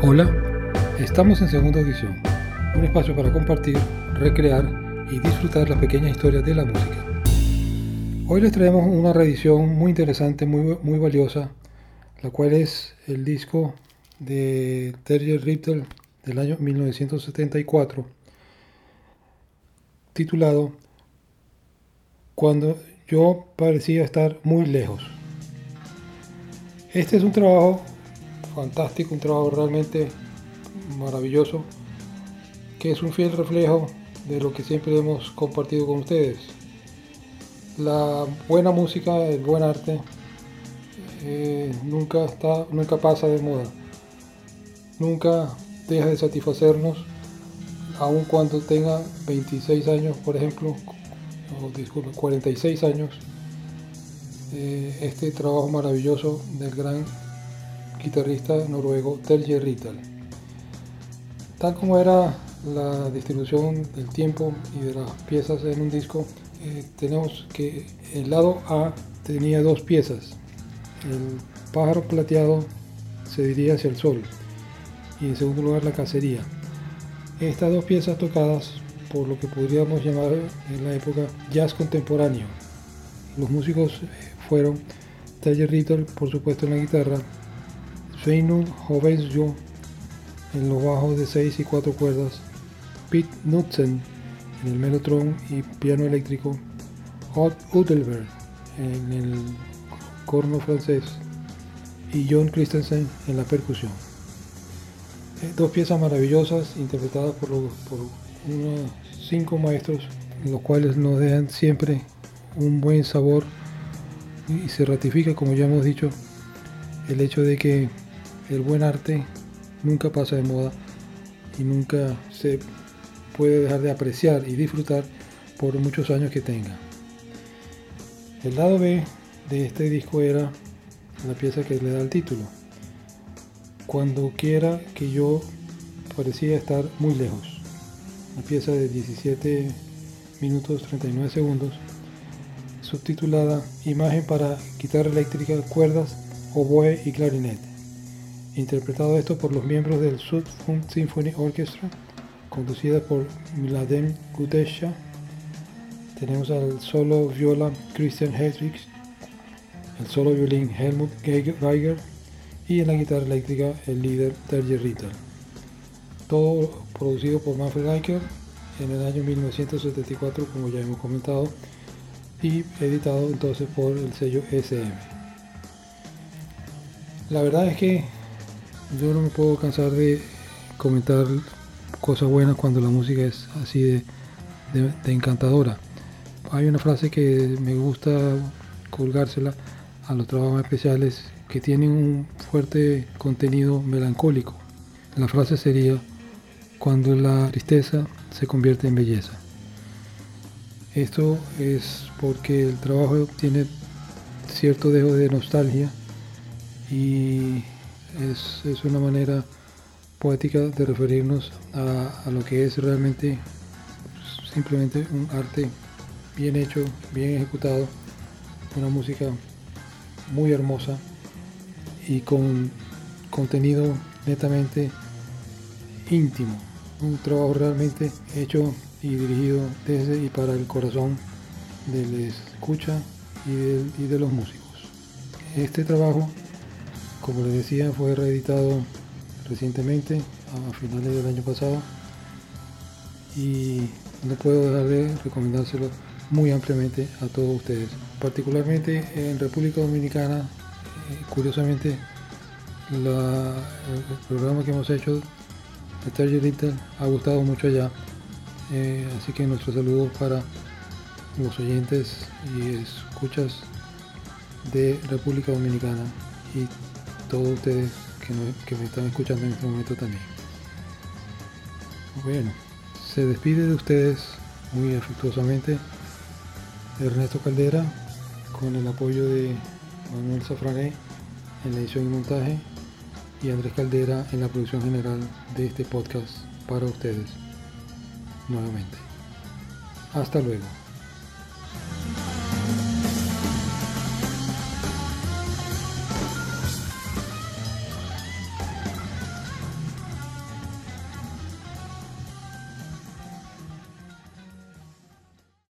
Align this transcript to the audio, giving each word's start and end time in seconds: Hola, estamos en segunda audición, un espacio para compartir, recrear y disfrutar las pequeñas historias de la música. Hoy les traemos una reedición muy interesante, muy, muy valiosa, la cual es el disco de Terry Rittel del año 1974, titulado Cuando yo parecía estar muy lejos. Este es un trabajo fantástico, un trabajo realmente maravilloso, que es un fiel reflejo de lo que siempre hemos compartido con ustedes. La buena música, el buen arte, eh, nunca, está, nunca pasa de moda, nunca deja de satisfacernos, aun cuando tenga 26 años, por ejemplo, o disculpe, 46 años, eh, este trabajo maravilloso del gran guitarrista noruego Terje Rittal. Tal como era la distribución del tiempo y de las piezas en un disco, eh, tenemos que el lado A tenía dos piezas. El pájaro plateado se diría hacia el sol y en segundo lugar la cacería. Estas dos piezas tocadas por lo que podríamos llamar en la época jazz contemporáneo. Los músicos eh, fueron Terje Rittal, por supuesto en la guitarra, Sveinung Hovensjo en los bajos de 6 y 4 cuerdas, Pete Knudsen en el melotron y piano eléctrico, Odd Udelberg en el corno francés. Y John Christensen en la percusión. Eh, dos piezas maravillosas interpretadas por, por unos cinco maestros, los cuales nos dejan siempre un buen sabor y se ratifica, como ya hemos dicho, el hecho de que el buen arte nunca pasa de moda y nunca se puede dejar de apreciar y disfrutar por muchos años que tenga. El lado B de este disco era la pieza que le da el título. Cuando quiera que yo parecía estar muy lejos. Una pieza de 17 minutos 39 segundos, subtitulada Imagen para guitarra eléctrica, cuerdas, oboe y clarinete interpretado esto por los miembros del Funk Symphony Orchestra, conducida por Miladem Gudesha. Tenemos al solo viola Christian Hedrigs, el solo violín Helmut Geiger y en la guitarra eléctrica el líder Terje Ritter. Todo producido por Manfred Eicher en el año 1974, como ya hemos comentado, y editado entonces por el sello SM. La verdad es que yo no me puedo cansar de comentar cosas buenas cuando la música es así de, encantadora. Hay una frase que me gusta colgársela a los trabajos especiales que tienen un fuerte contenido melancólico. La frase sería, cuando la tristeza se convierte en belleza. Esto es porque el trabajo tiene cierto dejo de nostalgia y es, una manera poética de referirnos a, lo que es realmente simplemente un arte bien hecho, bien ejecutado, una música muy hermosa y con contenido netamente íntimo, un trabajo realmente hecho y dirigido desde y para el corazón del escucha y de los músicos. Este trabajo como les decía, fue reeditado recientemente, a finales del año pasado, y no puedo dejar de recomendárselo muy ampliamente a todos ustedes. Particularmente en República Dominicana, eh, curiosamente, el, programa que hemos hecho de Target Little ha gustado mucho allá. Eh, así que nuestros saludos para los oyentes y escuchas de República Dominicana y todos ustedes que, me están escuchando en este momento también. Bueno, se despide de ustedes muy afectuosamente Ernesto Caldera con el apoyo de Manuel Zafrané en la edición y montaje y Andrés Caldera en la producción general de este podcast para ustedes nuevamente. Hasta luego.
Hola, 0.00 0.32
estamos 1.00 1.42
en 1.42 1.48
segunda 1.48 1.80
audición, 1.80 2.22
un 2.76 2.84
espacio 2.84 3.16
para 3.16 3.32
compartir, 3.32 3.76
recrear 4.14 4.64
y 5.10 5.18
disfrutar 5.18 5.68
las 5.68 5.76
pequeñas 5.80 6.12
historias 6.12 6.44
de 6.44 6.54
la 6.54 6.64
música. 6.64 7.04
Hoy 8.28 8.40
les 8.40 8.52
traemos 8.52 8.86
una 8.86 9.12
reedición 9.12 9.70
muy 9.70 9.90
interesante, 9.90 10.46
muy, 10.46 10.78
muy 10.84 11.00
valiosa, 11.00 11.50
la 12.22 12.30
cual 12.30 12.52
es 12.52 12.94
el 13.08 13.24
disco 13.24 13.74
de 14.20 14.94
Terry 15.02 15.36
Rittel 15.36 15.84
del 16.24 16.38
año 16.38 16.56
1974, 16.60 18.06
titulado 20.12 20.74
Cuando 22.36 22.78
yo 23.08 23.48
parecía 23.56 24.04
estar 24.04 24.38
muy 24.44 24.64
lejos. 24.64 25.02
Este 26.94 27.16
es 27.16 27.24
un 27.24 27.32
trabajo 27.32 27.82
fantástico, 28.58 29.14
un 29.14 29.20
trabajo 29.20 29.50
realmente 29.50 30.08
maravilloso, 30.98 31.62
que 32.80 32.90
es 32.90 33.02
un 33.04 33.12
fiel 33.12 33.30
reflejo 33.30 33.86
de 34.28 34.40
lo 34.40 34.52
que 34.52 34.64
siempre 34.64 34.98
hemos 34.98 35.30
compartido 35.30 35.86
con 35.86 35.98
ustedes. 36.00 36.38
La 37.78 38.26
buena 38.48 38.72
música, 38.72 39.16
el 39.26 39.44
buen 39.44 39.62
arte, 39.62 40.00
eh, 41.22 41.72
nunca, 41.84 42.24
está, 42.24 42.66
nunca 42.72 42.96
pasa 42.96 43.28
de 43.28 43.40
moda, 43.40 43.62
nunca 44.98 45.56
deja 45.88 46.06
de 46.06 46.16
satisfacernos, 46.16 46.98
aun 48.00 48.24
cuando 48.24 48.58
tenga 48.58 49.00
26 49.28 49.86
años, 49.86 50.16
por 50.16 50.36
ejemplo, 50.36 50.74
o 51.62 51.70
disculpe, 51.76 52.10
46 52.10 52.82
años, 52.82 53.10
eh, 54.52 54.98
este 55.02 55.30
trabajo 55.30 55.68
maravilloso 55.68 56.42
del 56.58 56.74
gran 56.74 57.04
guitarrista 57.98 58.54
noruego 58.68 59.18
Terje 59.26 59.58
Rittal. 59.58 59.98
Tal 61.58 61.74
como 61.74 61.98
era 61.98 62.34
la 62.64 63.10
distribución 63.10 63.82
del 63.94 64.08
tiempo 64.08 64.52
y 64.76 64.84
de 64.84 64.94
las 64.94 65.10
piezas 65.28 65.64
en 65.64 65.80
un 65.80 65.90
disco, 65.90 66.26
eh, 66.64 66.84
tenemos 66.96 67.46
que 67.52 67.86
el 68.14 68.30
lado 68.30 68.60
A 68.68 68.92
tenía 69.24 69.62
dos 69.62 69.82
piezas. 69.82 70.36
El 71.04 71.38
pájaro 71.72 72.02
plateado 72.02 72.64
se 73.24 73.42
diría 73.42 73.74
hacia 73.74 73.90
el 73.90 73.96
sol 73.96 74.22
y 75.20 75.26
en 75.26 75.36
segundo 75.36 75.62
lugar 75.62 75.84
la 75.84 75.92
cacería. 75.92 76.40
Estas 77.40 77.72
dos 77.72 77.84
piezas 77.84 78.18
tocadas 78.18 78.74
por 79.12 79.26
lo 79.26 79.38
que 79.38 79.48
podríamos 79.48 80.04
llamar 80.04 80.32
en 80.70 80.84
la 80.84 80.94
época 80.94 81.26
jazz 81.52 81.74
contemporáneo. 81.74 82.46
Los 83.36 83.50
músicos 83.50 84.00
eh, 84.02 84.06
fueron 84.48 84.80
Terje 85.40 85.66
Rittal, 85.66 86.04
por 86.04 86.30
supuesto 86.30 86.66
en 86.66 86.72
la 86.72 86.78
guitarra, 86.78 87.18
Sveinung 88.22 88.66
Hovensjo 88.88 89.54
en 90.54 90.68
los 90.68 90.82
bajos 90.82 91.18
de 91.18 91.26
6 91.26 91.60
y 91.60 91.64
4 91.64 91.92
cuerdas, 91.92 92.40
Pete 93.10 93.28
Knudsen 93.44 94.00
en 94.62 94.72
el 94.72 94.78
melotron 94.78 95.36
y 95.50 95.62
piano 95.62 96.04
eléctrico, 96.04 96.58
Odd 97.34 97.52
Udelberg 97.72 98.26
en 98.78 99.12
el 99.12 99.34
corno 100.24 100.60
francés. 100.60 101.04
Y 102.12 102.26
John 102.30 102.48
Christensen 102.48 103.06
en 103.26 103.36
la 103.36 103.44
percusión. 103.44 103.92
Eh, 105.42 105.52
dos 105.56 105.70
piezas 105.70 106.00
maravillosas 106.00 106.76
interpretadas 106.76 107.32
por, 107.32 107.50
por 107.50 107.98
unos 108.48 108.90
cinco 109.28 109.58
maestros, 109.58 110.08
los 110.44 110.62
cuales 110.62 110.96
nos 110.96 111.20
dejan 111.20 111.50
siempre 111.50 112.02
un 112.56 112.80
buen 112.80 113.04
sabor 113.04 113.44
y 114.48 114.70
se 114.70 114.86
ratifica, 114.86 115.34
como 115.34 115.52
ya 115.52 115.66
hemos 115.66 115.84
dicho, 115.84 116.08
el 117.10 117.20
hecho 117.20 117.42
de 117.42 117.58
que 117.58 117.90
el 118.50 118.62
buen 118.62 118.82
arte 118.82 119.24
nunca 119.82 120.10
pasa 120.10 120.36
de 120.36 120.42
moda 120.42 120.72
y 121.58 121.64
nunca 121.64 122.16
se 122.32 122.58
puede 123.36 123.60
dejar 123.60 123.80
de 123.82 123.90
apreciar 123.90 124.48
y 124.48 124.56
disfrutar 124.56 125.04
por 125.58 125.78
muchos 125.78 126.10
años 126.10 126.30
que 126.30 126.40
tenga. 126.40 126.76
El 128.42 128.56
lado 128.56 128.78
B 128.78 129.04
de 129.50 129.66
este 129.66 129.90
disco 129.90 130.22
era 130.22 130.50
la 131.26 131.34
pieza 131.34 131.62
que 131.62 131.80
le 131.80 131.90
da 131.90 132.00
el 132.00 132.08
título. 132.08 132.42
Cuando 133.86 134.32
quiera 134.36 134.80
que 134.94 135.10
yo 135.10 135.40
parecía 136.16 136.56
estar 136.56 136.84
muy 136.98 137.14
lejos. 137.14 137.60
Una 138.34 138.46
pieza 138.46 138.72
de 138.72 138.88
17 138.88 139.70
minutos 140.40 140.82
39 140.82 141.30
segundos, 141.30 141.74
subtitulada 142.82 143.64
Imagen 143.84 144.24
para 144.24 144.56
guitarra 144.78 145.10
eléctrica, 145.10 145.60
cuerdas, 145.62 146.16
oboe 146.54 147.00
y 147.04 147.12
clarinete 147.12 147.77
interpretado 148.58 149.16
esto 149.18 149.38
por 149.38 149.52
los 149.52 149.64
miembros 149.64 150.00
del 150.00 150.18
Funk 150.18 150.88
Symphony 150.88 151.32
Orchestra, 151.36 151.88
conducida 152.48 153.00
por 153.00 153.26
Miladem 153.56 154.14
Gudesha. 154.36 154.92
Tenemos 156.18 156.50
al 156.50 156.80
solo 156.80 157.28
viola 157.28 157.70
Christian 157.94 158.34
Hedrigs, 158.34 158.82
el 160.00 160.06
solo 160.06 160.32
violín 160.32 160.70
Helmut 160.70 161.10
Geiger 161.22 161.96
y 162.66 162.80
en 162.80 162.86
la 162.88 162.94
guitarra 162.94 163.24
eléctrica 163.24 163.74
el 163.86 164.02
líder 164.02 164.32
Terje 164.48 164.76
Ritter. 164.76 165.10
Todo 166.26 166.84
producido 166.98 167.38
por 167.38 167.56
Manfred 167.56 167.86
Eicher 167.86 168.20
en 168.80 168.90
el 168.90 169.06
año 169.06 169.22
1974, 169.22 170.46
como 170.52 170.68
ya 170.68 170.80
hemos 170.80 170.98
comentado, 170.98 171.48
y 172.42 172.64
editado 172.80 173.28
entonces 173.28 173.68
por 173.74 173.96
el 173.96 174.12
sello 174.12 174.42
SM. 174.50 174.92
La 177.30 177.42
verdad 177.42 177.66
es 177.68 177.76
que 177.76 178.17
yo 179.00 179.12
no 179.12 179.22
me 179.22 179.28
puedo 179.28 179.56
cansar 179.56 179.90
de 179.90 180.22
comentar 180.76 181.26
cosas 182.00 182.28
buenas 182.28 182.56
cuando 182.56 182.80
la 182.80 182.88
música 182.88 183.22
es 183.22 183.46
así 183.62 183.82
de, 183.82 184.02
encantadora. 185.06 185.78
Hay 186.50 186.66
una 186.66 186.78
frase 186.78 187.10
que 187.10 187.56
me 187.60 187.74
gusta 187.74 188.10
colgársela 188.90 189.54
a 190.06 190.14
los 190.14 190.26
trabajos 190.26 190.62
especiales 190.62 191.24
que 191.48 191.60
tienen 191.60 191.90
un 191.90 192.26
fuerte 192.50 193.06
contenido 193.18 193.82
melancólico. 193.82 194.54
La 195.16 195.28
frase 195.28 195.56
sería, 195.56 195.98
cuando 196.78 197.14
la 197.14 197.50
tristeza 197.50 198.06
se 198.30 198.46
convierte 198.46 198.88
en 198.88 198.94
belleza. 198.94 199.32
Esto 200.94 201.38
es 201.58 202.06
porque 202.20 202.68
el 202.68 202.76
trabajo 202.76 203.26
tiene 203.38 203.66
cierto 204.52 204.90
dejo 204.90 205.12
de 205.12 205.28
nostalgia 205.28 205.90
y 206.90 207.64
es, 208.20 208.84
una 208.84 208.98
manera 208.98 209.44
poética 210.18 210.60
de 210.60 210.86
referirnos 210.86 211.52
a, 211.74 212.30
lo 212.30 212.44
que 212.44 212.64
es 212.64 212.78
realmente 212.78 213.38
simplemente 214.52 215.06
un 215.12 215.28
arte 215.32 215.68
bien 216.36 216.56
hecho, 216.56 216.84
bien 217.12 217.36
ejecutado, 217.36 217.86
una 218.76 218.88
música 218.88 219.26
muy 220.32 220.52
hermosa 220.52 220.98
y 222.06 222.20
con 222.20 222.70
contenido 223.30 223.94
netamente 224.26 224.90
íntimo, 226.10 226.58
un 227.00 227.18
trabajo 227.18 227.54
realmente 227.54 228.10
hecho 228.34 228.74
y 229.02 229.14
dirigido 229.14 229.60
desde 229.86 230.22
y 230.22 230.28
para 230.28 230.54
el 230.54 230.66
corazón 230.66 231.16
del 231.86 232.26
escucha 232.26 233.00
y 233.46 234.06
de 234.06 234.18
los 234.18 234.32
músicos. 234.32 234.58
Este 235.56 235.84
trabajo 235.84 236.28
como 237.20 237.42
les 237.44 237.54
decía, 237.54 237.92
fue 237.92 238.14
reeditado 238.14 238.82
recientemente, 239.48 240.20
a 240.52 240.72
finales 240.74 241.14
del 241.14 241.26
año 241.26 241.42
pasado, 241.42 241.80
y 243.36 243.88
no 244.24 244.34
puedo 244.34 244.70
dejar 244.70 244.88
de 244.88 245.16
recomendárselo 245.24 245.90
muy 246.30 246.50
ampliamente 246.50 247.08
a 247.20 247.26
todos 247.26 247.56
ustedes. 247.56 247.88
Particularmente 248.20 249.04
en 249.14 249.38
República 249.38 249.80
Dominicana, 249.80 250.38
eh, 250.38 251.24
curiosamente, 251.30 251.96
el, 252.90 253.04
programa 254.28 254.64
que 254.64 254.70
hemos 254.70 254.88
hecho 254.90 255.16
de 255.16 256.10
Target 256.16 256.42
Little 256.42 256.74
ha 256.98 257.06
gustado 257.06 257.42
mucho 257.42 257.66
allá. 257.66 257.90
Eh, 258.72 259.06
así 259.18 259.32
que 259.32 259.46
nuestros 259.46 259.74
saludos 259.76 260.10
para 260.18 260.42
los 261.38 261.58
oyentes 261.58 262.26
y 262.56 262.76
escuchas 262.76 263.60
de 264.72 264.98
República 265.08 265.52
Dominicana 265.52 266.04
y 266.54 266.66
todos 267.28 267.48
ustedes 267.48 267.90
que, 268.66 268.74
me 268.76 268.84
están 268.84 269.06
escuchando 269.06 269.44
en 269.44 269.52
este 269.52 269.66
momento 269.66 269.94
también. 269.94 270.22
Bueno, 272.24 272.50
se 273.14 273.24
despide 273.26 273.66
de 273.66 273.74
ustedes 273.74 274.18
muy 274.72 274.94
afectuosamente 274.94 275.78
Ernesto 277.00 277.38
Caldera 277.38 277.84
con 278.58 278.74
el 278.74 278.86
apoyo 278.86 279.28
de 279.28 279.56
Manuel 280.12 280.42
Zafrané 280.42 280.92
en 281.64 281.72
la 281.72 281.78
edición 281.78 282.06
y 282.06 282.08
montaje 282.08 282.58
y 283.42 283.50
Andrés 283.50 283.72
Caldera 283.74 284.26
en 284.32 284.40
la 284.40 284.48
producción 284.48 284.82
general 284.82 285.20
de 285.56 285.66
este 285.66 285.84
podcast 285.84 286.28
para 286.68 286.86
ustedes 286.86 287.30
nuevamente. 288.48 288.98
Hasta 290.12 290.40
luego. 290.40 290.87